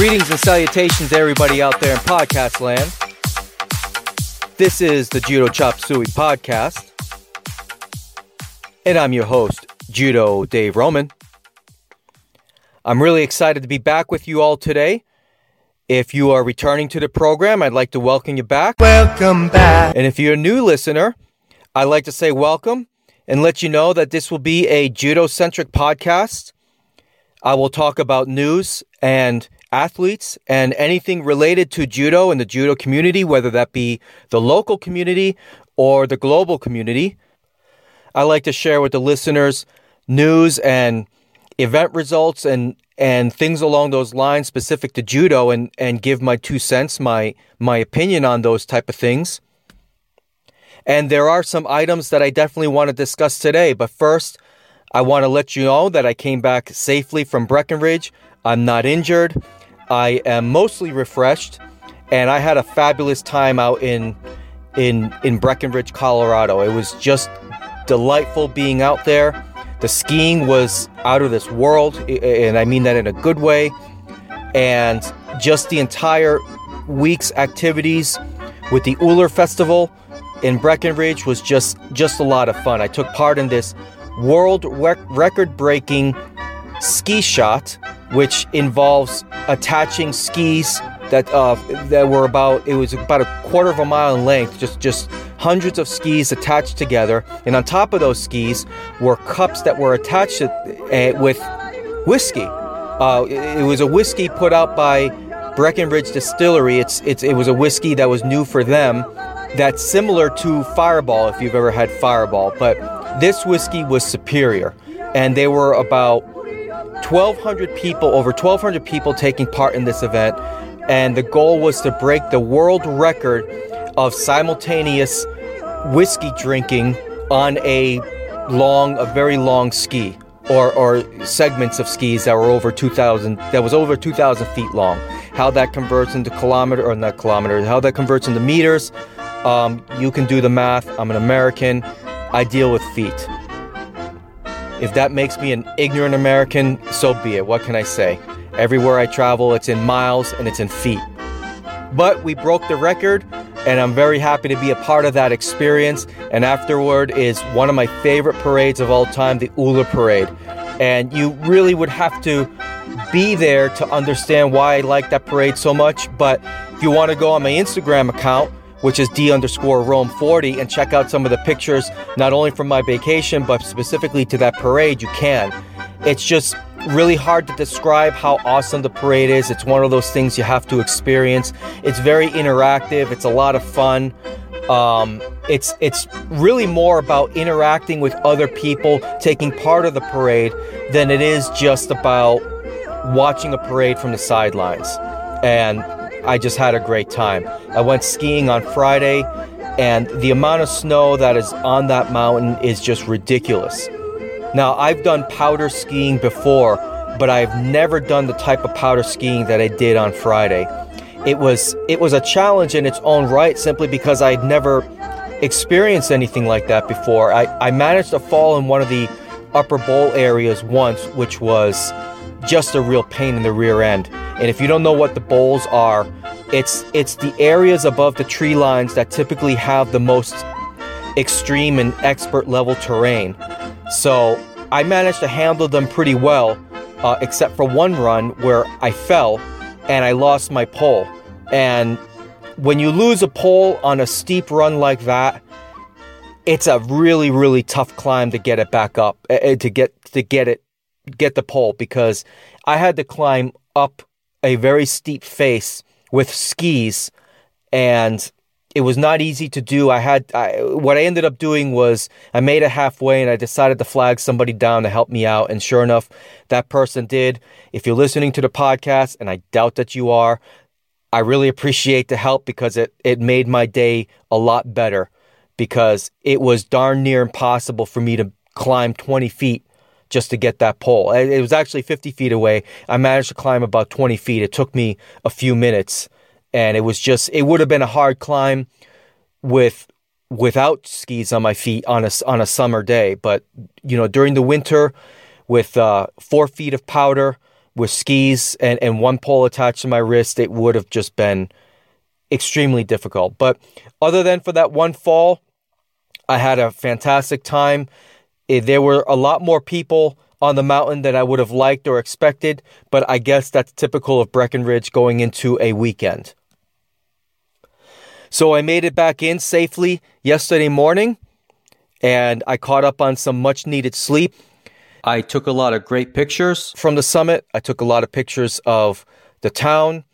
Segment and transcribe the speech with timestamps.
[0.00, 2.90] Greetings and salutations, to everybody out there in podcast land.
[4.56, 6.90] This is the Judo Chop Suey podcast,
[8.86, 11.10] and I'm your host, Judo Dave Roman.
[12.82, 15.04] I'm really excited to be back with you all today.
[15.86, 18.76] If you are returning to the program, I'd like to welcome you back.
[18.80, 19.94] Welcome back.
[19.94, 21.14] And if you're a new listener,
[21.74, 22.86] I'd like to say welcome
[23.28, 26.54] and let you know that this will be a judo centric podcast.
[27.42, 32.74] I will talk about news and athletes and anything related to judo and the judo
[32.74, 35.36] community, whether that be the local community
[35.76, 37.16] or the global community.
[38.14, 39.66] I like to share with the listeners
[40.08, 41.06] news and
[41.58, 46.36] event results and and things along those lines specific to judo and and give my
[46.36, 49.40] two cents my my opinion on those type of things
[50.86, 54.38] and there are some items that I definitely want to discuss today but first
[54.92, 58.12] I want to let you know that I came back safely from Breckenridge
[58.44, 59.40] I'm not injured
[59.90, 61.58] I am mostly refreshed
[62.10, 64.16] and I had a fabulous time out in
[64.76, 67.28] in in Breckenridge Colorado it was just
[67.86, 69.44] delightful being out there
[69.80, 73.70] the skiing was out of this world, and I mean that in a good way.
[74.54, 75.02] And
[75.40, 76.38] just the entire
[76.86, 78.18] week's activities
[78.70, 79.90] with the Ullr Festival
[80.42, 82.82] in Breckenridge was just just a lot of fun.
[82.82, 83.74] I took part in this
[84.20, 86.14] world rec- record-breaking
[86.80, 87.78] ski shot,
[88.12, 90.80] which involves attaching skis
[91.10, 91.54] that uh,
[91.88, 95.10] that were about it was about a quarter of a mile in length, just just
[95.38, 98.66] hundreds of skis attached together, and on top of those skis
[99.00, 101.40] were cups that were attached to, uh, with
[102.06, 102.46] whiskey.
[102.46, 105.08] Uh, it, was a whiskey put out by
[105.56, 106.78] Breckenridge Distillery.
[106.78, 109.04] It's it's it was a whiskey that was new for them.
[109.56, 112.78] That's similar to Fireball if you've ever had Fireball, but
[113.20, 114.74] this whiskey was superior,
[115.14, 116.22] and they were about
[117.04, 120.36] 1,200 people, over 1,200 people taking part in this event,
[120.88, 123.44] and the goal was to break the world record
[123.96, 125.24] of simultaneous
[125.86, 126.96] whiskey drinking
[127.30, 128.00] on a
[128.48, 130.16] long, a very long ski.
[130.48, 134.98] Or, or segments of skis that were over 2,000, that was over 2,000 feet long.
[135.32, 138.90] How that converts into kilometer, or not kilometers, how that converts into meters,
[139.44, 140.88] um, you can do the math.
[140.98, 141.84] I'm an American.
[142.32, 143.28] I deal with feet.
[144.80, 147.46] If that makes me an ignorant American, so be it.
[147.46, 148.18] What can I say?
[148.54, 151.00] Everywhere I travel, it's in miles and it's in feet.
[151.92, 153.24] But we broke the record,
[153.66, 156.06] and I'm very happy to be a part of that experience.
[156.30, 160.28] And afterward is one of my favorite parades of all time, the Ullr Parade.
[160.80, 162.48] And you really would have to
[163.12, 166.08] be there to understand why I like that parade so much.
[166.16, 166.40] But
[166.72, 170.60] if you want to go on my Instagram account, which is D underscore Rome 40,
[170.60, 174.38] and check out some of the pictures, not only from my vacation, but specifically to
[174.38, 175.52] that parade, you can.
[176.02, 176.56] It's just
[176.88, 179.50] really hard to describe how awesome the parade is.
[179.50, 181.52] It's one of those things you have to experience.
[181.82, 184.14] It's very interactive, it's a lot of fun.
[184.68, 190.52] Um, it's it's really more about interacting with other people, taking part of the parade,
[190.92, 192.40] than it is just about
[193.06, 194.88] watching a parade from the sidelines.
[195.42, 195.82] And
[196.24, 197.46] I just had a great time.
[197.70, 199.22] I went skiing on Friday,
[199.78, 203.88] and the amount of snow that is on that mountain is just ridiculous.
[204.54, 206.76] Now, I've done powder skiing before,
[207.18, 210.66] but I've never done the type of powder skiing that I did on Friday.
[211.26, 214.88] It was it was a challenge in its own right simply because I'd never
[215.42, 217.32] experienced anything like that before.
[217.32, 219.08] I, I managed to fall in one of the
[219.52, 221.92] upper bowl areas once, which was
[222.46, 224.08] just a real pain in the rear end.
[224.12, 226.06] And if you don't know what the bowls are,
[226.52, 230.34] it's it's the areas above the tree lines that typically have the most
[231.16, 233.36] extreme and expert level terrain.
[233.90, 234.42] So
[234.72, 236.58] I managed to handle them pretty well,
[236.98, 239.38] uh, except for one run where I fell
[239.88, 241.06] and I lost my pole.
[241.52, 241.98] And
[242.56, 245.42] when you lose a pole on a steep run like that,
[246.46, 250.22] it's a really really tough climb to get it back up uh, to get to
[250.22, 250.62] get it
[251.18, 252.24] get the pole because
[252.66, 254.02] I had to climb up
[254.42, 257.10] a very steep face with skis
[257.72, 258.30] and
[258.74, 259.90] it was not easy to do.
[259.90, 263.36] I had I, what I ended up doing was I made it halfway and I
[263.36, 266.08] decided to flag somebody down to help me out and sure enough
[266.48, 267.40] that person did.
[267.72, 270.40] If you're listening to the podcast and I doubt that you are,
[271.12, 275.10] I really appreciate the help because it it made my day a lot better
[275.56, 279.66] because it was darn near impossible for me to climb 20 feet
[280.10, 281.12] just to get that pole.
[281.12, 282.62] It was actually 50 feet away.
[282.88, 284.42] I managed to climb about 20 feet.
[284.42, 286.08] It took me a few minutes
[286.52, 288.66] and it was just it would have been a hard climb
[289.42, 289.86] with
[290.28, 293.44] without skis on my feet on a on a summer day but
[293.82, 294.92] you know during the winter
[295.50, 297.36] with uh, four feet of powder
[297.74, 301.48] with skis and, and one pole attached to my wrist, it would have just been
[302.30, 303.36] extremely difficult.
[303.36, 303.58] But
[304.00, 305.40] other than for that one fall,
[306.28, 307.88] I had a fantastic time.
[308.50, 311.86] Eh, there were a lot more people on the mountain than I would have liked
[311.86, 316.34] or expected, but I guess that's typical of Breckenridge going into a weekend.
[318.28, 321.16] So I made it back in safely yesterday morning
[322.02, 324.34] and I caught up on some much needed sleep.
[325.04, 327.46] I took a lot of great pictures from the summit.
[327.54, 329.04] I took a lot of pictures of
[329.42, 330.04] the town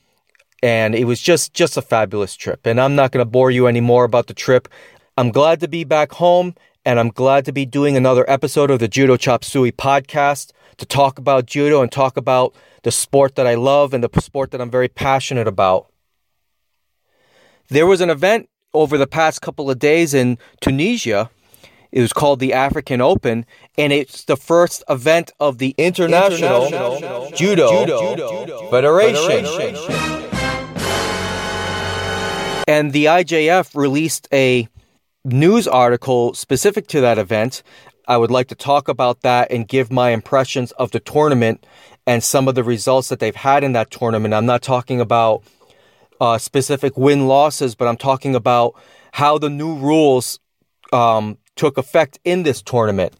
[0.63, 2.67] and it was just just a fabulous trip.
[2.67, 4.69] And I'm not going to bore you anymore about the trip.
[5.17, 6.55] I'm glad to be back home
[6.87, 10.87] and I'm glad to be doing another episode of the Judo Chop Suey podcast to
[10.87, 12.55] talk about judo and talk about
[12.85, 15.91] the sport that I love and the sport that I'm very passionate about.
[17.69, 21.29] There was an event over the past couple of days in Tunisia.
[21.91, 23.47] It was called the African Open,
[23.77, 29.45] and it's the first event of the International, International Judo, Judo, Federation.
[29.45, 29.75] Federation.
[32.69, 34.69] And the IJF released a
[35.33, 37.63] news article specific to that event.
[38.09, 41.67] I would like to talk about that and give my impressions of the tournament
[42.07, 44.33] and some of the results that they've had in that tournament.
[44.33, 45.43] I'm not talking about
[46.21, 48.75] uh, specific win losses, but I'm talking about
[49.13, 50.39] how the new rules
[50.93, 53.15] um, took effect in this tournament.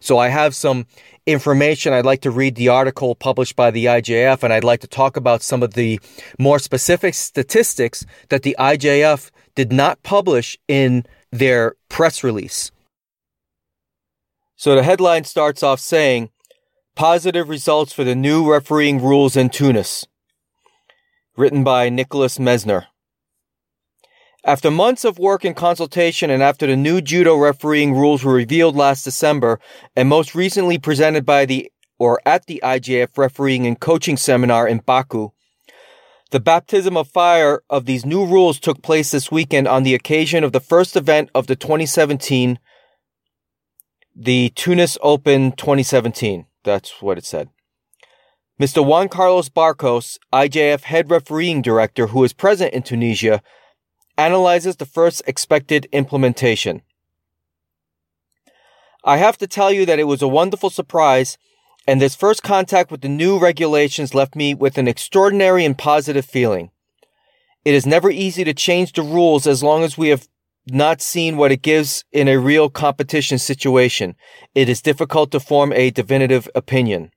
[0.00, 0.86] So I have some
[1.26, 1.92] information.
[1.92, 5.16] I'd like to read the article published by the IJF, and I'd like to talk
[5.16, 6.00] about some of the
[6.38, 11.04] more specific statistics that the IJF did not publish in
[11.38, 12.70] their press release.
[14.56, 16.30] So the headline starts off saying,
[16.94, 20.06] Positive results for the new refereeing rules in Tunis
[21.36, 22.86] written by Nicolas Messner.
[24.46, 28.76] After months of work and consultation, and after the new judo refereeing rules were revealed
[28.76, 29.58] last December,
[29.96, 34.78] and most recently presented by the or at the IJF refereeing and coaching seminar in
[34.78, 35.30] Baku,
[36.34, 40.42] the baptism of fire of these new rules took place this weekend on the occasion
[40.42, 42.58] of the first event of the 2017,
[44.16, 46.46] the Tunis Open 2017.
[46.64, 47.50] That's what it said.
[48.60, 48.84] Mr.
[48.84, 53.40] Juan Carlos Barcos, IJF head refereeing director who is present in Tunisia,
[54.18, 56.82] analyzes the first expected implementation.
[59.04, 61.38] I have to tell you that it was a wonderful surprise,
[61.86, 66.24] and this first contact with the new regulations left me with an extraordinary and positive
[66.24, 66.70] feeling.
[67.64, 70.28] It is never easy to change the rules as long as we have
[70.66, 74.16] not seen what it gives in a real competition situation.
[74.54, 77.10] It is difficult to form a definitive opinion.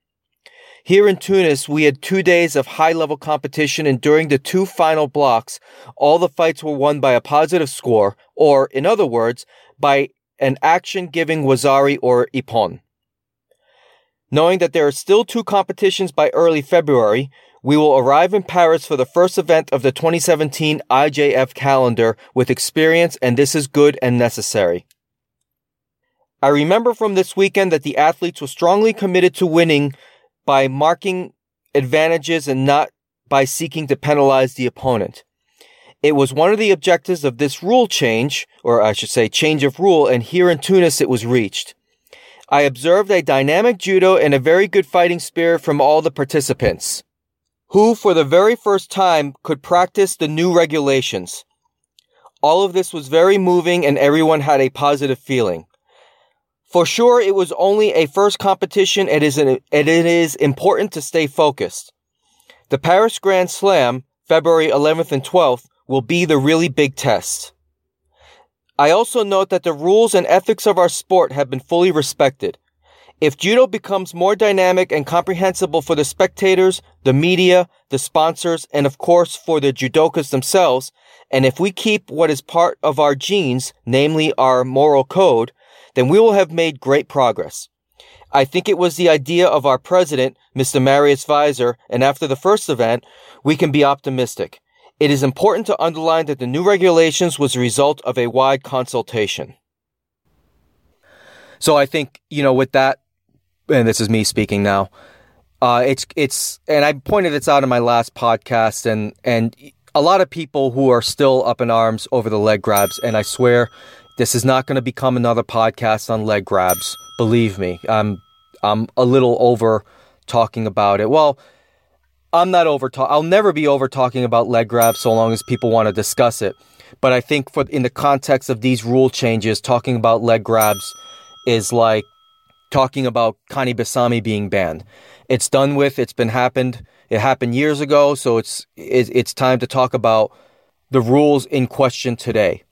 [0.84, 4.64] Here in Tunis, we had two days of high level competition, and during the two
[4.64, 5.60] final blocks,
[5.96, 9.44] all the fights were won by a positive score, or, in other words,
[9.78, 12.80] by an action giving Wazari or Ippon.
[14.30, 17.30] Knowing that there are still two competitions by early February,
[17.62, 22.50] we will arrive in Paris for the first event of the 2017 IJF calendar with
[22.50, 24.86] experience, and this is good and necessary.
[26.40, 29.94] I remember from this weekend that the athletes were strongly committed to winning
[30.46, 31.32] by marking
[31.74, 32.90] advantages and not
[33.28, 35.24] by seeking to penalize the opponent.
[36.02, 39.64] It was one of the objectives of this rule change, or I should say change
[39.64, 41.74] of rule, and here in Tunis it was reached.
[42.50, 47.02] I observed a dynamic judo and a very good fighting spirit from all the participants,
[47.68, 51.44] who for the very first time could practice the new regulations.
[52.40, 55.66] All of this was very moving and everyone had a positive feeling.
[56.72, 61.92] For sure, it was only a first competition and it is important to stay focused.
[62.70, 67.52] The Paris Grand Slam, February 11th and 12th, will be the really big test.
[68.78, 72.58] I also note that the rules and ethics of our sport have been fully respected.
[73.20, 78.86] If judo becomes more dynamic and comprehensible for the spectators, the media, the sponsors, and
[78.86, 80.92] of course for the judokas themselves,
[81.28, 85.50] and if we keep what is part of our genes, namely our moral code,
[85.96, 87.68] then we will have made great progress.
[88.30, 90.80] I think it was the idea of our president, Mr.
[90.80, 93.04] Marius Vizer, and after the first event,
[93.42, 94.60] we can be optimistic.
[95.00, 98.62] It is important to underline that the new regulations was a result of a wide
[98.62, 99.54] consultation.
[101.58, 103.00] So I think, you know, with that,
[103.68, 104.90] and this is me speaking now,
[105.60, 109.54] uh, it's, it's, and I pointed this out in my last podcast and, and
[109.94, 113.16] a lot of people who are still up in arms over the leg grabs, and
[113.16, 113.68] I swear
[114.16, 116.96] this is not going to become another podcast on leg grabs.
[117.16, 118.22] Believe me, I'm
[118.62, 119.84] I'm a little over
[120.26, 121.10] talking about it.
[121.10, 121.38] Well,
[122.32, 123.10] I'm not over talk.
[123.10, 126.42] I'll never be over talking about leg grabs so long as people want to discuss
[126.42, 126.54] it.
[127.00, 130.94] But I think for in the context of these rule changes, talking about leg grabs
[131.46, 132.04] is like
[132.70, 134.84] talking about Kani Basami being banned.
[135.28, 135.98] it's done with.
[135.98, 136.84] It's been happened.
[137.10, 140.32] It happened years ago, so it's it's time to talk about
[140.90, 142.62] the rules in question today.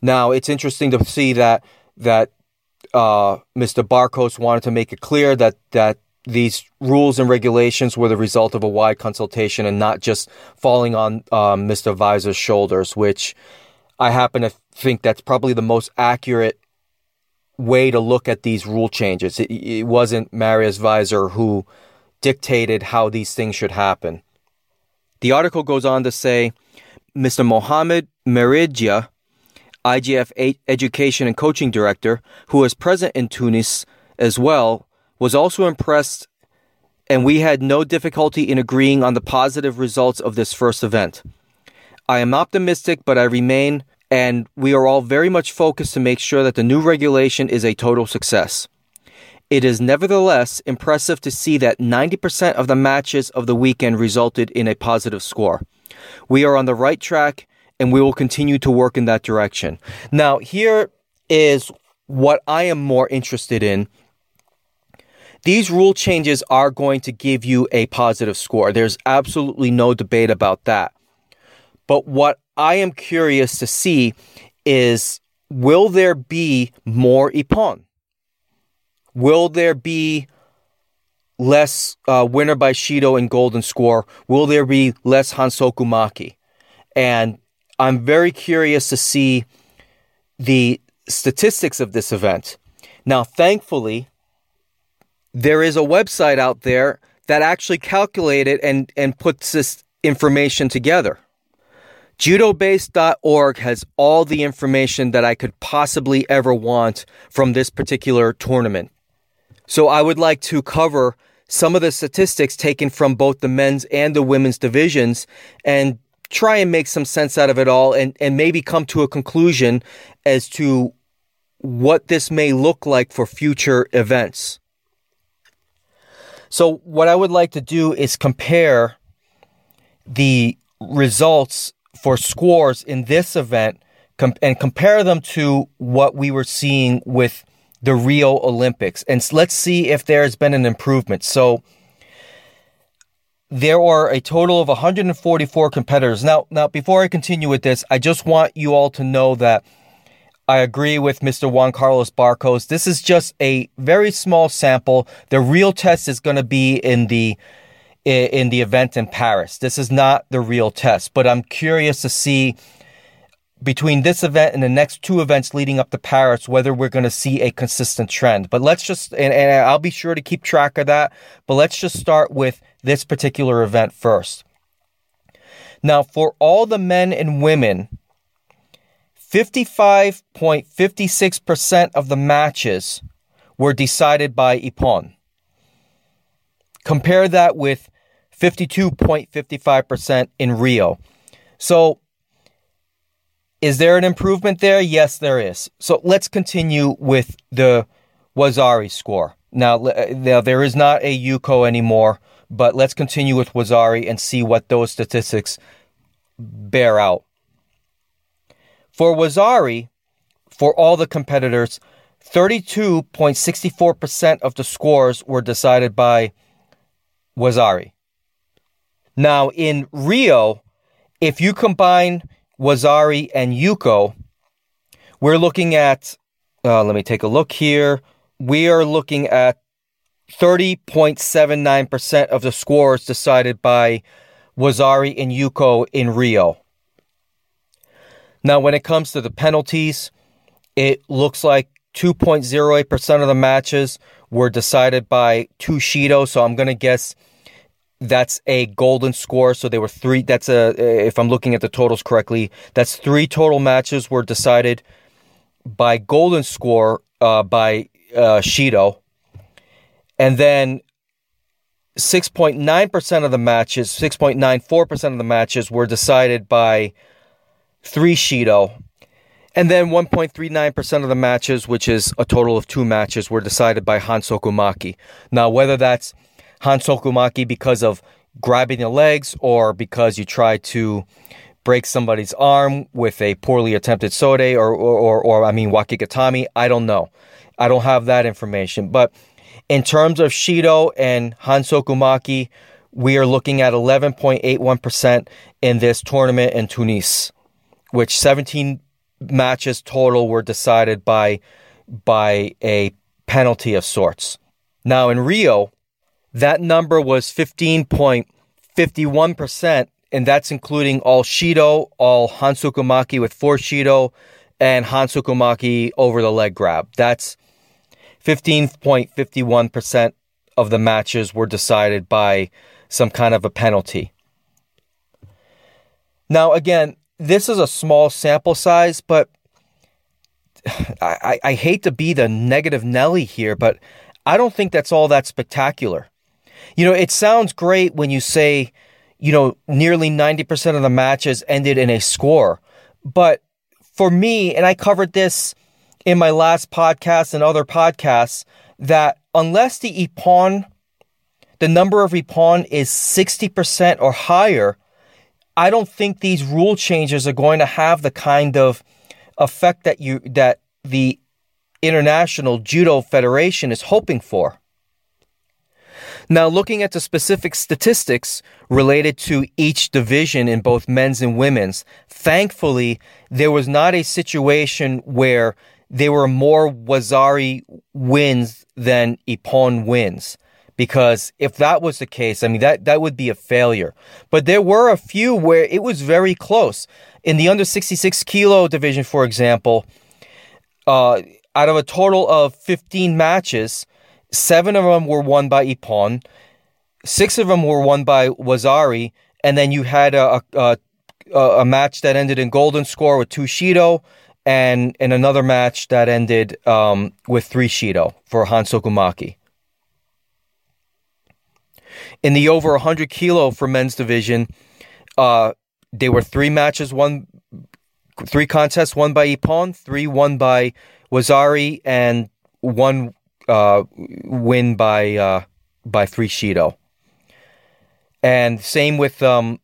[0.00, 1.64] Now, it's interesting to see that
[1.96, 2.30] that
[2.92, 3.86] uh, Mr.
[3.86, 8.54] Barcos wanted to make it clear that that these rules and regulations were the result
[8.54, 11.94] of a wide consultation and not just falling on um, Mr.
[11.94, 13.34] Vizer's shoulders, which
[13.98, 16.58] I happen to think that's probably the most accurate
[17.58, 19.38] way to look at these rule changes.
[19.38, 21.66] It, it wasn't Marius Vizer who
[22.20, 24.22] dictated how these things should happen.
[25.20, 26.52] The article goes on to say
[27.16, 27.46] Mr.
[27.46, 29.08] Mohammed Meridja,
[29.84, 33.84] IJF Education and Coaching Director, who was present in Tunis
[34.18, 34.88] as well,
[35.24, 36.28] was also impressed,
[37.06, 41.22] and we had no difficulty in agreeing on the positive results of this first event.
[42.06, 46.18] I am optimistic, but I remain, and we are all very much focused to make
[46.18, 48.68] sure that the new regulation is a total success.
[49.48, 54.50] It is nevertheless impressive to see that 90% of the matches of the weekend resulted
[54.50, 55.62] in a positive score.
[56.28, 57.46] We are on the right track
[57.80, 59.78] and we will continue to work in that direction.
[60.12, 60.90] Now, here
[61.30, 61.70] is
[62.08, 63.88] what I am more interested in.
[65.44, 68.72] These rule changes are going to give you a positive score.
[68.72, 70.92] There's absolutely no debate about that.
[71.86, 74.14] But what I am curious to see
[74.64, 75.20] is
[75.50, 77.82] will there be more Ippon?
[79.14, 80.26] Will there be
[81.38, 84.06] less uh, winner by Shido and golden score?
[84.28, 86.38] Will there be less Hansoku Make?
[86.96, 87.38] And
[87.78, 89.44] I'm very curious to see
[90.38, 92.56] the statistics of this event.
[93.04, 94.08] Now, thankfully,
[95.34, 101.18] there is a website out there that actually calculated and, and puts this information together.
[102.18, 108.92] Judobase.org has all the information that I could possibly ever want from this particular tournament.
[109.66, 111.16] So I would like to cover
[111.48, 115.26] some of the statistics taken from both the men's and the women's divisions
[115.64, 115.98] and
[116.30, 119.08] try and make some sense out of it all and, and maybe come to a
[119.08, 119.82] conclusion
[120.24, 120.92] as to
[121.58, 124.60] what this may look like for future events.
[126.54, 128.94] So, what I would like to do is compare
[130.06, 133.82] the results for scores in this event
[134.18, 137.44] com- and compare them to what we were seeing with
[137.82, 139.02] the Rio Olympics.
[139.08, 141.24] And let's see if there has been an improvement.
[141.24, 141.64] So
[143.50, 146.22] there are a total of 144 competitors.
[146.22, 149.64] Now, now before I continue with this, I just want you all to know that
[150.46, 151.50] I agree with Mr.
[151.50, 152.66] Juan Carlos Barcos.
[152.66, 155.08] This is just a very small sample.
[155.30, 157.36] The real test is going to be in the
[158.04, 159.56] in the event in Paris.
[159.56, 162.54] This is not the real test, but I'm curious to see
[163.62, 167.04] between this event and the next two events leading up to Paris, whether we're going
[167.04, 168.50] to see a consistent trend.
[168.50, 171.14] But let's just, and, and, I'll be sure to keep track of that,
[171.46, 174.44] but let's just start with this particular event first.
[175.82, 177.88] Now, for all the men and women,
[179.34, 183.02] 55.56% of the matches
[183.58, 185.16] were decided by Ippon.
[186.84, 187.90] Compare that with
[188.38, 191.00] 52.55% in Rio.
[191.58, 191.98] So
[193.60, 194.80] is there an improvement there?
[194.80, 195.68] Yes, there is.
[195.80, 197.88] So let's continue with the
[198.36, 199.34] Wazari score.
[199.50, 199.78] Now,
[200.10, 204.68] now there is not a Yuko anymore, but let's continue with Wazari and see what
[204.68, 205.58] those statistics
[206.38, 207.23] bear out.
[208.94, 209.88] For Wazari,
[210.56, 211.80] for all the competitors,
[212.32, 216.30] 32.64% of the scores were decided by
[217.36, 217.90] Wazari.
[219.16, 220.62] Now, in Rio,
[221.20, 222.22] if you combine
[222.60, 224.14] Wazari and Yuko,
[225.20, 226.16] we're looking at,
[226.64, 228.00] uh, let me take a look here.
[228.38, 229.60] We are looking at
[230.30, 234.04] 30.79% of the scores decided by
[234.56, 236.63] Wazari and Yuko in Rio.
[238.44, 240.10] Now, when it comes to the penalties,
[240.76, 243.98] it looks like 2.08% of the matches
[244.30, 247.14] were decided by two Shido, so I'm going to guess
[248.00, 249.54] that's a golden score.
[249.54, 250.22] So they were three.
[250.22, 250.74] That's a,
[251.06, 254.82] if I'm looking at the totals correctly, that's three total matches were decided
[255.64, 259.00] by golden score uh, by uh, Shido.
[260.18, 260.80] And then
[261.98, 266.92] 6.9% of the matches, 6.94% of the matches were decided by
[267.84, 268.82] three Shido.
[269.56, 273.84] And then 1.39% of the matches, which is a total of two matches, were decided
[273.84, 274.96] by Hansoku Make.
[275.30, 276.12] Now, whether that's
[276.62, 278.02] Hansoku Make because of
[278.40, 281.04] grabbing the legs or because you try to
[281.62, 286.46] break somebody's arm with a poorly attempted sode or, or, or, or I mean, wakigatame.
[286.56, 287.10] I don't know.
[287.58, 288.88] I don't have that information.
[288.88, 289.12] But
[289.68, 292.50] In terms of Shido and Hansokumake,
[292.92, 295.28] we are looking at 11.81%
[295.62, 297.32] in this tournament in Tunis,
[297.94, 298.80] which 17
[299.20, 301.38] matches total were decided by
[302.04, 302.92] by a
[303.26, 304.38] penalty of sorts.
[304.84, 305.70] Now in Rio,
[306.32, 314.12] that number was 15.51%, and that's including all Shido, all Hansokumake with four Shido,
[314.58, 316.88] and Hansokumake over the leg grab.
[316.96, 317.36] That's
[318.24, 320.12] 15.51%
[320.56, 322.50] of the matches were decided by
[322.88, 324.10] some kind of a penalty.
[326.28, 329.28] Now, again, this is a small sample size, but
[331.00, 333.78] I, I hate to be the negative Nelly here, but
[334.26, 336.08] I don't think that's all that spectacular.
[336.76, 338.72] You know, it sounds great when you say,
[339.18, 342.60] you know, nearly 90% of the matches ended in a score.
[343.04, 343.42] But
[343.82, 345.54] for me, and I covered this
[346.04, 348.44] in my last podcast and other podcasts,
[348.78, 350.64] that unless the Ippon,
[351.58, 354.76] the number of Ippon is 60% or higher,
[355.56, 358.82] I don't think these rule changes are going to have the kind of
[359.38, 361.18] effect that you that the
[361.82, 364.58] International Judo Federation is hoping for.
[366.28, 371.84] Now, looking at the specific statistics related to each division in both men's and women's,
[372.08, 372.98] thankfully,
[373.30, 375.54] there was not a situation where
[375.90, 380.38] there were more Wazari wins than Ippon wins.
[380.76, 383.94] Because if that was the case, I mean, that, that would be a failure.
[384.30, 386.86] But there were a few where it was very close.
[387.22, 389.86] In the under 66 kilo division, for example,
[390.86, 391.22] uh,
[391.54, 393.86] out of a total of 15 matches,
[394.32, 396.24] seven of them were won by Ippon,
[397.04, 399.12] six of them were won by Wazari,
[399.42, 400.78] and then you had a, a,
[401.32, 404.02] a, match that ended in golden score with two Shido,
[404.46, 409.36] and, and another match that ended um, with three Shido for Hansokumake.
[412.24, 414.48] In the over 100 kilo for men's division,
[415.18, 415.52] uh,
[415.92, 417.26] there were three matches won,
[418.26, 420.72] three contests won by Ippon, three won by
[421.12, 422.30] Wazari, and
[422.62, 423.12] one
[423.46, 423.84] uh,
[424.24, 425.44] win by uh,
[425.84, 426.78] by three Shido.
[428.22, 429.60] And same with um,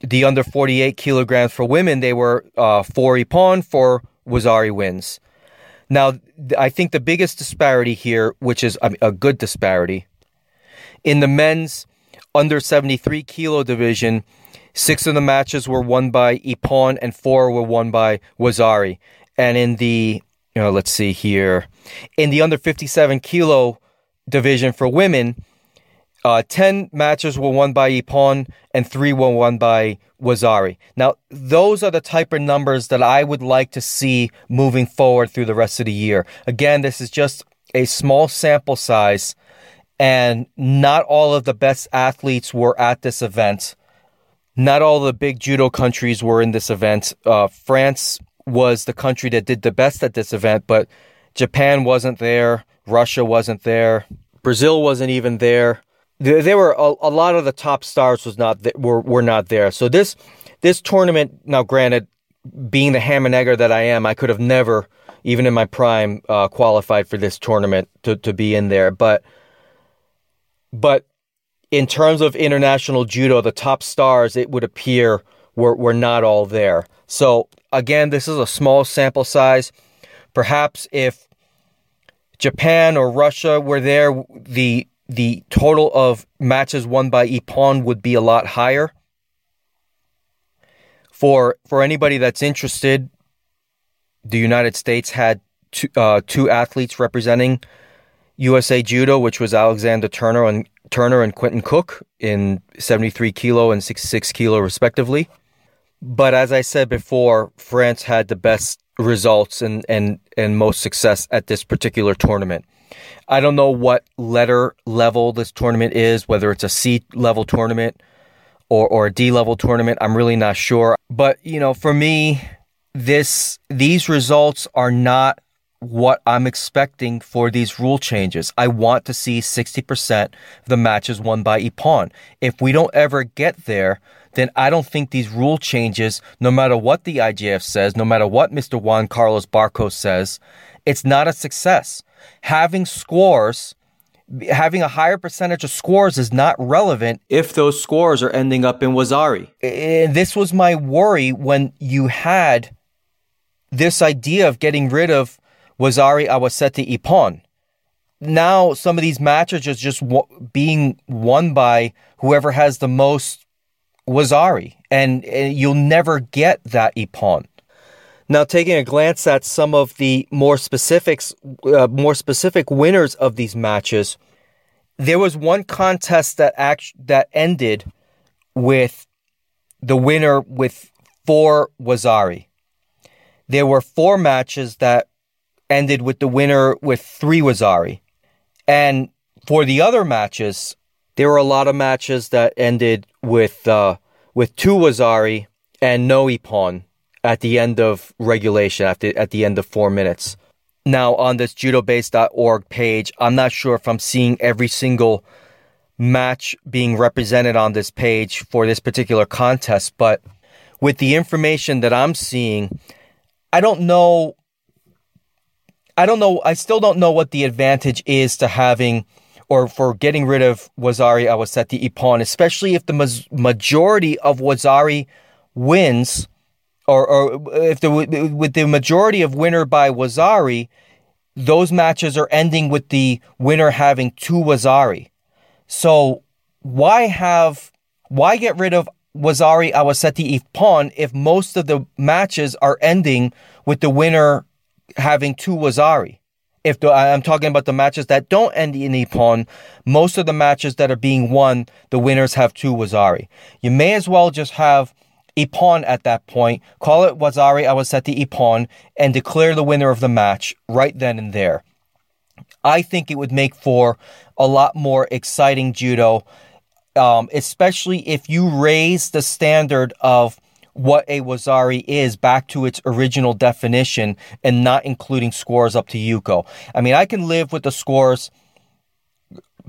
[0.00, 5.20] the under 48 kilograms for women, they were uh, four Ippon, four Wazari wins.
[5.88, 6.18] Now,
[6.58, 10.06] I think the biggest disparity here, which is a good disparity,
[11.04, 11.86] in the men's
[12.34, 14.24] under 73 kilo division,
[14.74, 18.98] six of the matches were won by Ippon and four were won by Wazari.
[19.36, 20.22] And in the
[20.58, 21.66] you know, let's see here.
[22.16, 23.78] In the under 57 kilo
[24.28, 25.36] division for women,
[26.24, 30.76] uh, 10 matches were won by Ippon and three were won by Wazari.
[30.96, 35.30] Now, those are the type of numbers that I would like to see moving forward
[35.30, 36.26] through the rest of the year.
[36.46, 39.36] Again, this is just a small sample size,
[39.98, 43.74] and not all of the best athletes were at this event.
[44.56, 47.12] Not all the big judo countries were in this event.
[47.24, 50.88] Uh, France was the country that did the best at this event, but
[51.34, 54.06] Japan wasn't there, Russia wasn't there,
[54.42, 55.82] Brazil wasn't even there.
[56.18, 59.22] There, there were a, a, lot of the top stars was not th- were were
[59.22, 59.70] not there.
[59.70, 60.16] So this
[60.62, 62.08] this tournament, now granted,
[62.68, 64.88] being the ham and egger that I am, I could have never,
[65.22, 68.90] even in my prime, uh, qualified for this tournament to to be in there.
[68.90, 69.22] But
[70.72, 71.06] but
[71.70, 75.22] in terms of international judo, the top stars, it would appear
[75.54, 76.84] were were not all there.
[77.06, 79.72] So again, this is a small sample size.
[80.34, 81.28] Perhaps if
[82.38, 88.14] Japan or Russia were there, the the total of matches won by Ippon would be
[88.14, 88.92] a lot higher.
[91.10, 93.10] For for anybody that's interested,
[94.24, 95.40] the United States had
[95.72, 97.60] two, uh, two athletes representing
[98.38, 103.84] USA Judo, which was Alexander Turner and Turner and Quentin Cook in 73 kilo and
[103.84, 105.28] 66 kilo respectively.
[106.00, 111.26] But as I said before, France had the best results and, and, and most success
[111.30, 112.64] at this particular tournament.
[113.26, 118.00] I don't know what letter level this tournament is, whether it's a C level tournament
[118.68, 119.98] or, or a D level tournament.
[120.00, 120.96] I'm really not sure.
[121.10, 122.40] But, you know, for me,
[122.94, 125.40] this these results are not
[125.80, 128.52] what I'm expecting for these rule changes.
[128.58, 130.32] I want to see 60% of
[130.66, 132.10] the matches won by Ippon.
[132.40, 134.00] If we don't ever get there,
[134.34, 138.26] then I don't think these rule changes, no matter what the IJF says, no matter
[138.26, 138.80] what Mr.
[138.80, 140.40] Juan Carlos Barcos says,
[140.84, 142.02] it's not a success.
[142.42, 143.74] Having scores,
[144.50, 148.82] having a higher percentage of scores is not relevant if those scores are ending up
[148.82, 149.48] in Wazari.
[149.62, 152.74] And this was my worry when you had
[153.70, 155.37] this idea of getting rid of
[155.78, 157.40] Wazari Awasete Ippon.
[158.20, 160.02] now some of these matches are just
[160.52, 163.46] being won by whoever has the most
[164.08, 167.44] Wazari, and, and you'll never get that Ippon.
[168.30, 173.36] Now, taking a glance at some of the more specifics, uh, more specific winners of
[173.36, 174.18] these matches,
[174.98, 177.90] there was one contest that act- that ended
[178.54, 179.06] with
[179.80, 180.90] the winner with
[181.24, 182.46] four Wazari.
[183.46, 185.08] There were four matches that
[185.70, 188.00] ended with the winner with three Wazari.
[188.66, 189.08] And
[189.46, 190.76] for the other matches,
[191.16, 193.96] there were a lot of matches that ended with uh,
[194.34, 195.46] with two Wazari
[195.80, 196.84] and no Ippon
[197.24, 200.36] at the end of regulation, at the, at the end of four minutes.
[200.86, 205.24] Now, on this judobase.org page, I'm not sure if I'm seeing every single
[205.98, 210.22] match being represented on this page for this particular contest, but
[210.80, 212.78] with the information that I'm seeing,
[213.52, 214.36] I don't know.
[215.98, 216.40] I don't know.
[216.44, 219.04] I still don't know what the advantage is to having
[219.48, 225.06] or for getting rid of Wazari Awasete Ippon, especially if the majority of Wazari
[225.56, 226.28] wins,
[226.86, 230.68] or, or if the with the majority of winner by Wazari,
[231.34, 235.08] those matches are ending with the winner having two Wazari.
[235.66, 236.22] So
[236.60, 237.72] why have
[238.08, 243.32] why get rid of Wazari Awasete Ippon if most of the matches are ending
[243.66, 244.44] with the winner
[244.96, 246.18] having two Wazari?
[246.64, 249.46] If the, I'm talking about the matches that don't end in Ippon,
[249.86, 253.28] most of the matches that are being won, the winners have two Wazari.
[253.62, 254.92] You may as well just have
[255.36, 258.66] Ippon at that point, call it Wazari Awasete Ippon,
[258.98, 261.62] and declare the winner of the match right then and there.
[262.64, 263.96] I think it would make for
[264.36, 266.24] a lot more exciting judo
[266.98, 270.38] um, especially if you raise the standard of
[270.78, 275.98] what a wazari is back to its original definition and not including scores up to
[275.98, 276.46] Yuko.
[276.74, 278.30] I mean, I can live with the scores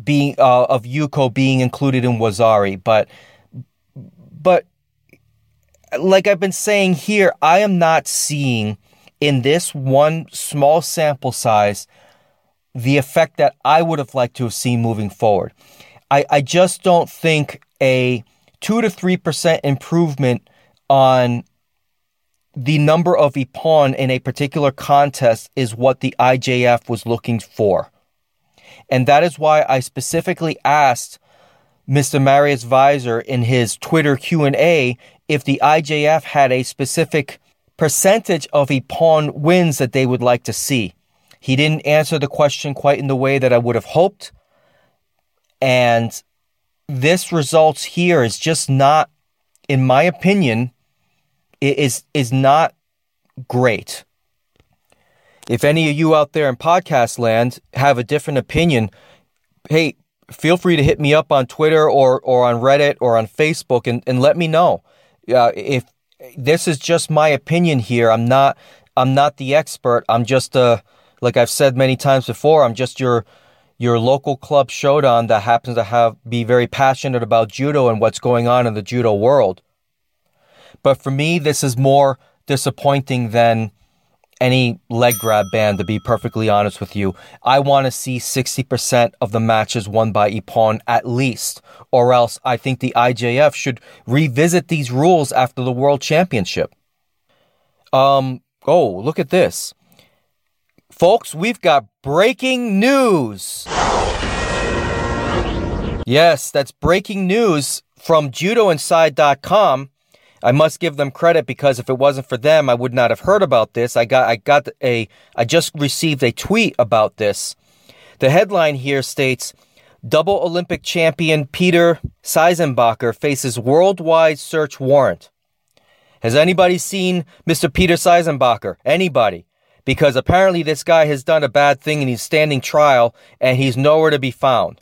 [0.01, 3.09] being uh, of Yuko being included in wazari, but
[4.41, 4.65] but
[5.99, 8.77] like I've been saying here, I am not seeing
[9.19, 11.87] in this one small sample size
[12.75, 15.53] the effect that I would have liked to have seen moving forward.
[16.11, 18.23] I, I just don't think a
[18.61, 20.47] 2 to 3% improvement
[20.89, 21.43] on
[22.55, 27.91] the number of Ippon in a particular contest is what the IJF was looking for.
[28.89, 31.19] And that is why I specifically asked
[31.87, 32.21] Mr.
[32.21, 34.97] Marius Vizer in his Twitter Q&A
[35.27, 37.39] if the IJF had a specific
[37.77, 40.93] percentage of Ippon wins that they would like to see.
[41.39, 44.31] He didn't answer the question quite in the way that I would have hoped.
[45.61, 46.21] And
[46.87, 49.09] this results here is just not,
[49.67, 50.71] in my opinion,
[51.61, 52.73] is is not
[53.47, 54.05] great.
[55.49, 58.91] If any of you out there in podcast land have a different opinion,
[59.69, 59.95] hey,
[60.31, 63.87] feel free to hit me up on Twitter or or on Reddit or on Facebook
[63.87, 64.83] and, and let me know.
[65.27, 65.85] Uh, if
[66.37, 68.57] this is just my opinion here, I'm not
[68.95, 70.03] I'm not the expert.
[70.09, 70.83] I'm just a
[71.21, 73.25] like I've said many times before, I'm just your
[73.77, 78.19] your local club shodan that happens to have be very passionate about judo and what's
[78.19, 79.61] going on in the judo world.
[80.83, 83.71] But for me, this is more disappointing than
[84.41, 87.13] any leg grab ban, to be perfectly honest with you.
[87.43, 91.61] I want to see 60% of the matches won by Ippon at least,
[91.91, 96.73] or else I think the IJF should revisit these rules after the World Championship.
[97.91, 99.73] Um, oh, look at this.
[100.91, 103.65] Folks, we've got breaking news.
[106.05, 109.89] Yes, that's breaking news from judoinside.com.
[110.43, 113.21] I must give them credit because if it wasn't for them, I would not have
[113.21, 113.97] heard about this.
[113.97, 117.55] I got I got a I just received a tweet about this.
[118.19, 119.53] The headline here states
[120.07, 125.29] Double Olympic champion Peter Seisenbacher faces worldwide search warrant.
[126.21, 127.71] Has anybody seen Mr.
[127.73, 128.75] Peter Seisenbacher?
[128.85, 129.45] Anybody?
[129.89, 133.75] because apparently this guy has done a bad thing and he's standing trial and he's
[133.75, 134.77] nowhere to be found.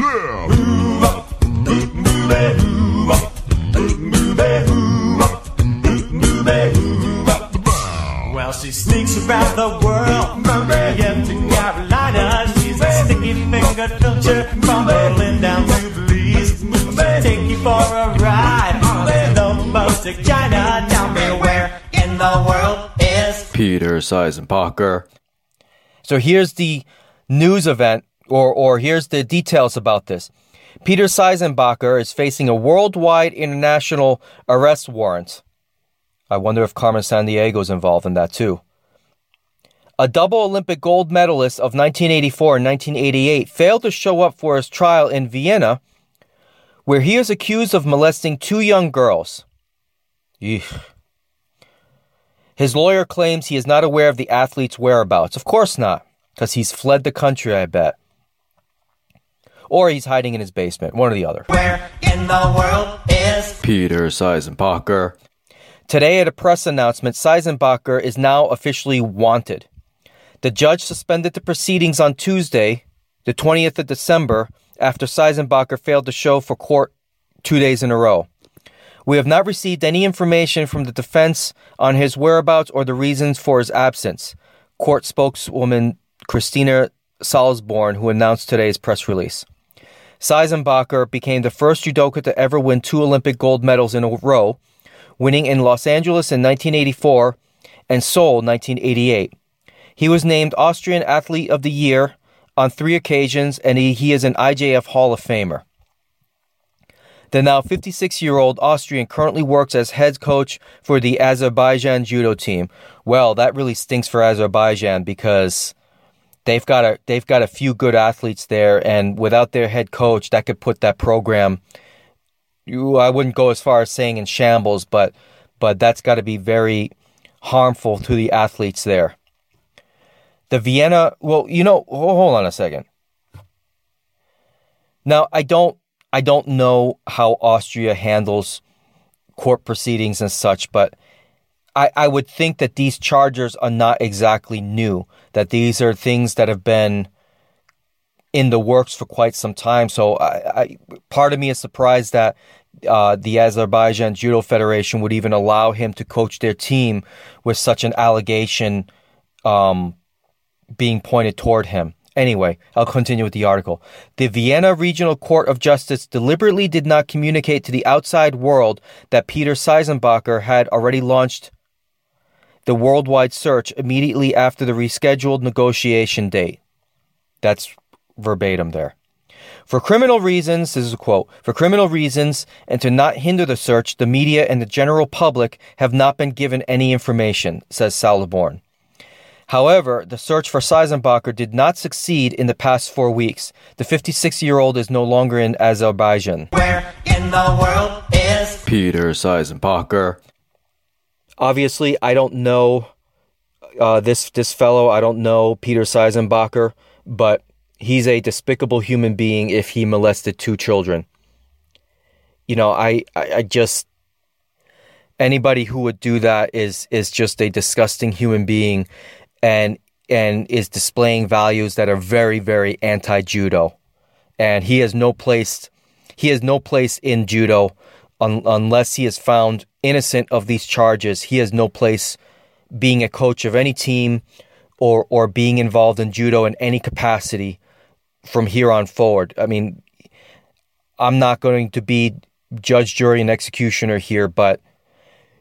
[8.68, 12.52] She sneaks around the world from Maryland to Carolina.
[12.60, 16.62] She's a sticky finger filter bumbling down to Belize.
[17.24, 20.86] Take you for a ride on the boat to China.
[20.90, 25.06] Tell me where in the world is Peter Seisenbacher.
[26.04, 26.84] So here's the
[27.30, 30.30] news event, or, or here's the details about this.
[30.84, 35.42] Peter Seisenbacher is facing a worldwide international arrest warrant.
[36.30, 38.62] I wonder if Carmen Sandiego is involved in that too.
[40.00, 44.70] A double Olympic gold medalist of 1984 and 1988 failed to show up for his
[44.70, 45.82] trial in Vienna,
[46.84, 49.46] where he is accused of molesting two young girls.
[50.42, 50.82] Eesh.
[52.56, 55.36] His lawyer claims he is not aware of the athlete's whereabouts.
[55.36, 57.96] Of course not, because he's fled the country, I bet.
[59.70, 61.46] Or he's hiding in his basement, one or the other.
[61.48, 65.14] Where in the world is Peter Seisenbacher?
[65.88, 69.68] Today, at a press announcement, Seisenbacher is now officially wanted.
[70.42, 72.84] The judge suspended the proceedings on Tuesday,
[73.24, 74.50] the 20th of December,
[74.82, 76.94] after Seisenbacher failed to show for court
[77.42, 78.28] two days in a row.
[79.06, 83.40] We have not received any information from the defense on his whereabouts or the reasons
[83.40, 84.36] for his absence,
[84.78, 85.98] court spokeswoman
[86.28, 86.92] Christina
[87.24, 89.46] Salzborn, who announced today's press release.
[90.20, 94.60] Seisenbacher became the first judoka to ever win two Olympic gold medals in a row,
[95.18, 97.38] winning in Los Angeles in 1984
[97.90, 99.34] and Seoul 1988.
[99.96, 102.16] He was named Austrian Athlete of the Year
[102.56, 105.64] on three occasions, and he, he is an IJF Hall of Famer.
[107.32, 112.34] The now 56 year old Austrian currently works as head coach for the Azerbaijan judo
[112.34, 112.70] team.
[113.04, 115.76] Well, that really stinks for Azerbaijan because
[116.46, 120.30] they've got a they've got a few good athletes there, and without their head coach,
[120.30, 121.60] that could put that program.
[122.68, 125.14] You, I wouldn't go as far as saying in shambles, but
[125.60, 126.92] but that's got to be very
[127.42, 129.16] harmful to the athletes there
[130.50, 132.86] the Vienna, well, you know, hold on a second.
[135.06, 135.78] Now, I don't
[136.14, 138.62] I don't know how Austria handles
[139.36, 140.96] court proceedings and such, but
[141.76, 146.36] I, I would think that these charges are not exactly new, that these are things
[146.36, 147.08] that have been
[148.34, 149.90] in the works for quite some time.
[149.90, 150.78] So I, I
[151.10, 152.36] part of me is surprised that
[152.88, 157.04] uh, the Azerbaijan Judo Federation would even allow him to coach their team
[157.44, 158.90] with such an allegation
[159.46, 159.96] um,
[160.78, 161.94] being pointed toward him.
[162.16, 163.82] Anyway, I'll continue with the article.
[164.16, 169.28] The Vienna Regional Court of Justice deliberately did not communicate to the outside world that
[169.28, 171.52] Peter Seisenbacher had already launched
[172.66, 176.60] the worldwide search immediately after the rescheduled negotiation date.
[177.42, 177.74] That's
[178.18, 178.96] verbatim there.
[179.66, 183.58] For criminal reasons, this is a quote, for criminal reasons and to not hinder the
[183.58, 188.62] search, the media and the general public have not been given any information, says Salzborn.
[189.48, 193.54] However, the search for Seisenbacher did not succeed in the past four weeks.
[193.78, 196.50] The 56 year old is no longer in Azerbaijan.
[196.52, 200.20] Where in the world is Peter Seisenbacher?
[201.38, 202.88] Obviously, I don't know
[203.80, 204.90] uh, this this fellow.
[204.90, 206.74] I don't know Peter Seisenbacher,
[207.06, 207.44] but
[207.78, 211.06] he's a despicable human being if he molested two children.
[212.48, 213.88] You know, I, I, I just
[215.20, 218.88] anybody who would do that is is just a disgusting human being
[219.42, 219.78] and
[220.10, 223.76] and is displaying values that are very very anti judo
[224.38, 225.70] and he has no place
[226.16, 227.76] he has no place in judo
[228.20, 231.24] un- unless he is found innocent of these charges.
[231.24, 232.18] He has no place
[232.78, 234.22] being a coach of any team
[234.80, 237.60] or or being involved in judo in any capacity
[238.28, 239.82] from here on forward i mean
[241.00, 242.14] i'm not going to be
[242.62, 244.62] judge jury and executioner here but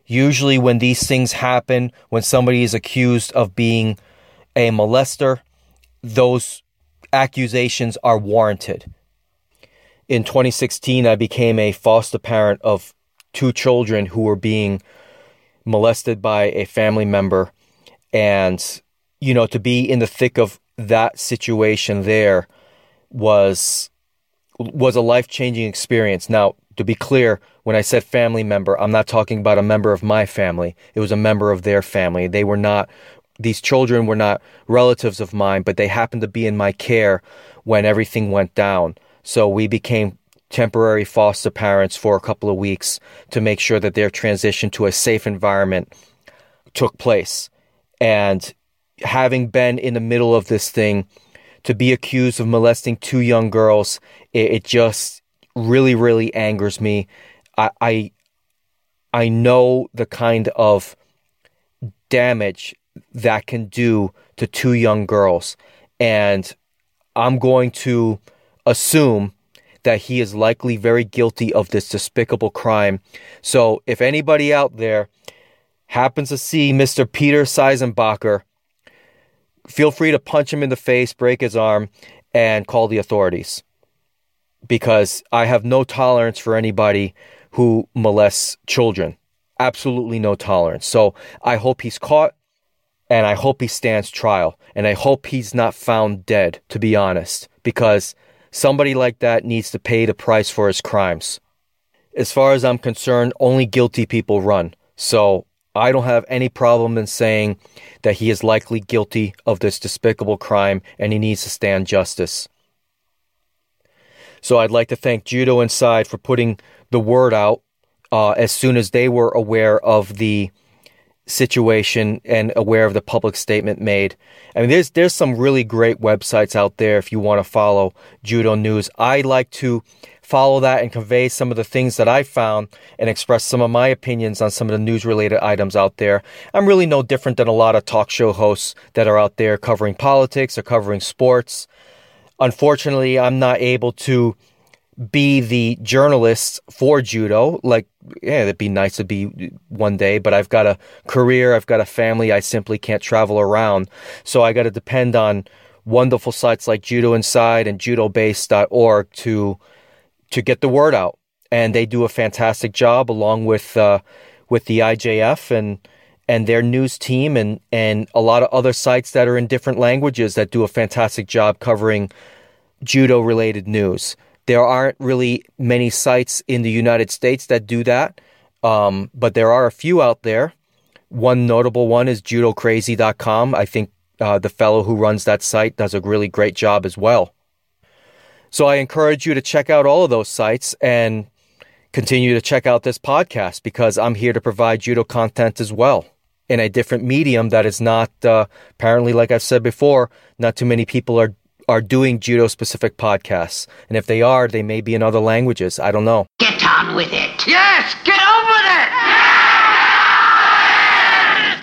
[0.06, 3.98] Usually, when these things happen, when somebody is accused of being
[4.54, 5.40] a molester,
[6.00, 6.62] those
[7.12, 8.92] accusations are warranted.
[10.08, 12.94] In 2016, I became a foster parent of
[13.32, 14.80] two children who were being
[15.64, 17.50] molested by a family member.
[18.12, 18.80] And,
[19.20, 22.46] you know, to be in the thick of that situation there
[23.10, 23.90] was
[24.58, 26.30] was a life-changing experience.
[26.30, 29.92] Now, to be clear, when I said family member, I'm not talking about a member
[29.92, 30.74] of my family.
[30.94, 32.26] It was a member of their family.
[32.26, 32.88] They were not,
[33.38, 37.22] these children were not relatives of mine, but they happened to be in my care
[37.64, 38.94] when everything went down.
[39.24, 43.00] So we became temporary foster parents for a couple of weeks
[43.32, 45.92] to make sure that their transition to a safe environment
[46.72, 47.50] took place.
[48.00, 48.54] And
[49.02, 51.06] having been in the middle of this thing,
[51.66, 53.98] to be accused of molesting two young girls,
[54.32, 55.20] it, it just
[55.56, 57.08] really, really angers me.
[57.58, 58.12] I, I
[59.12, 60.94] I know the kind of
[62.08, 62.72] damage
[63.12, 65.56] that can do to two young girls,
[65.98, 66.54] and
[67.16, 68.20] I'm going to
[68.64, 69.32] assume
[69.82, 73.00] that he is likely very guilty of this despicable crime.
[73.42, 75.08] So, if anybody out there
[75.86, 77.10] happens to see Mr.
[77.10, 78.42] Peter Seisenbacher,
[79.68, 81.88] feel free to punch him in the face, break his arm,
[82.32, 83.62] and call the authorities.
[84.66, 87.14] Because I have no tolerance for anybody
[87.52, 89.16] who molests children.
[89.58, 90.86] Absolutely no tolerance.
[90.86, 92.34] So I hope he's caught
[93.08, 94.58] and I hope he stands trial.
[94.74, 98.14] And I hope he's not found dead, to be honest, because
[98.50, 101.40] somebody like that needs to pay the price for his crimes.
[102.16, 104.74] As far as I'm concerned, only guilty people run.
[104.96, 107.58] So I don't have any problem in saying
[108.02, 112.48] that he is likely guilty of this despicable crime and he needs to stand justice.
[114.40, 116.58] So I'd like to thank Judo Inside for putting
[116.90, 117.62] the word out
[118.12, 120.50] uh, as soon as they were aware of the
[121.26, 124.16] situation and aware of the public statement made.
[124.54, 127.92] I mean, there's there's some really great websites out there if you want to follow
[128.22, 128.88] judo news.
[128.96, 129.82] I like to
[130.26, 132.66] follow that and convey some of the things that I found
[132.98, 136.20] and express some of my opinions on some of the news related items out there.
[136.52, 139.56] I'm really no different than a lot of talk show hosts that are out there
[139.56, 141.68] covering politics or covering sports.
[142.40, 144.34] Unfortunately, I'm not able to
[145.12, 147.60] be the journalist for judo.
[147.62, 147.86] Like,
[148.20, 151.80] yeah, it'd be nice to be one day, but I've got a career, I've got
[151.80, 153.88] a family, I simply can't travel around.
[154.24, 155.46] So I got to depend on
[155.84, 159.58] wonderful sites like Judo Inside and judobase.org to
[160.30, 161.18] to get the word out.
[161.50, 164.00] And they do a fantastic job along with uh,
[164.48, 165.78] with the IJF and
[166.28, 169.78] and their news team and and a lot of other sites that are in different
[169.78, 172.10] languages that do a fantastic job covering
[172.82, 174.16] judo related news.
[174.46, 178.20] There aren't really many sites in the United States that do that,
[178.62, 180.52] um, but there are a few out there.
[181.08, 183.54] One notable one is judocrazy.com.
[183.54, 186.96] I think uh, the fellow who runs that site does a really great job as
[186.96, 187.34] well.
[188.50, 191.26] So I encourage you to check out all of those sites and
[191.92, 196.04] continue to check out this podcast because I'm here to provide judo content as well
[196.48, 200.66] in a different medium that is not uh, apparently, like I've said before, not too
[200.66, 201.34] many people are
[201.68, 203.66] are doing judo specific podcasts.
[203.88, 205.80] And if they are, they may be in other languages.
[205.80, 206.26] I don't know.
[206.38, 207.44] Get on with it.
[207.44, 208.66] Yes, get on with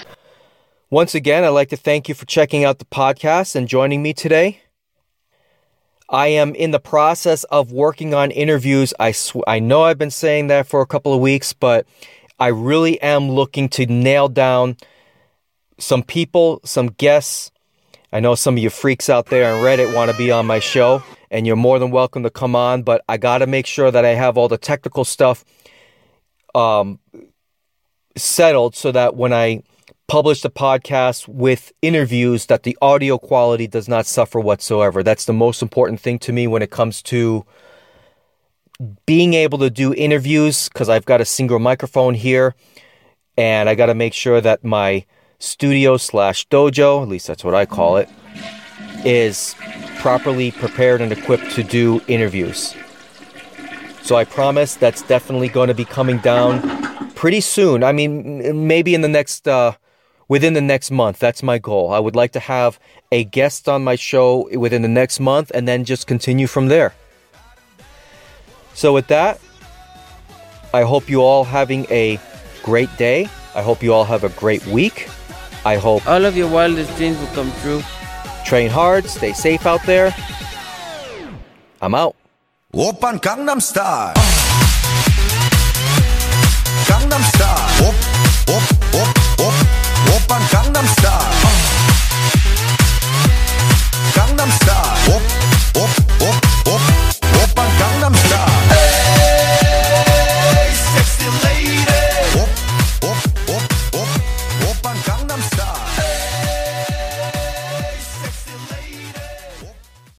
[0.02, 0.08] it!
[0.89, 4.13] Once again, I'd like to thank you for checking out the podcast and joining me
[4.13, 4.62] today.
[6.13, 8.93] I am in the process of working on interviews.
[8.99, 11.88] I sw- I know I've been saying that for a couple of weeks, but
[12.39, 14.78] I really am looking to nail down
[15.80, 17.49] some people, some guests.
[18.12, 20.60] I know some of you freaks out there on Reddit want to be on my
[20.60, 23.89] show, and you're more than welcome to come on, but I got to make sure
[23.89, 25.43] that I have all the technical stuff
[26.54, 26.99] um,
[28.15, 29.63] settled so that when I
[30.08, 35.04] publish the podcast with interviews that the audio quality does not suffer whatsoever.
[35.04, 37.46] That's the most important thing to me when it comes to
[39.06, 42.56] being able to do interviews because I've got a single microphone here
[43.38, 45.06] and I got to make sure that my
[45.39, 48.10] studio slash dojo, at least that's what I call it,
[49.06, 49.56] is
[49.98, 52.76] properly prepared and equipped to do interviews.
[54.02, 56.62] So I promise that's definitely going to be coming down
[57.16, 57.84] pretty soon.
[57.84, 59.76] I mean, maybe in the next uh,
[60.28, 61.20] within the next month.
[61.20, 61.92] That's my goal.
[61.92, 62.80] I would like to have
[63.12, 66.94] a guest on my show within the next month and then just continue from there.
[68.74, 69.40] So, with that,
[70.74, 72.20] I hope you all having a
[72.64, 73.30] great day.
[73.56, 75.10] I hope you all have a great week.
[75.66, 77.82] I hope all of your wildest dreams will come true.
[78.46, 80.14] Train hard, stay safe out there.
[81.82, 82.16] I'm out.
[82.74, 84.14] Open Gangnam Style.
[86.88, 87.88] Gangnam Style.
[87.88, 87.96] Op,
[88.50, 88.83] op, op, op.
[90.34, 90.48] Style.
[90.52, 91.42] Gangnam Style.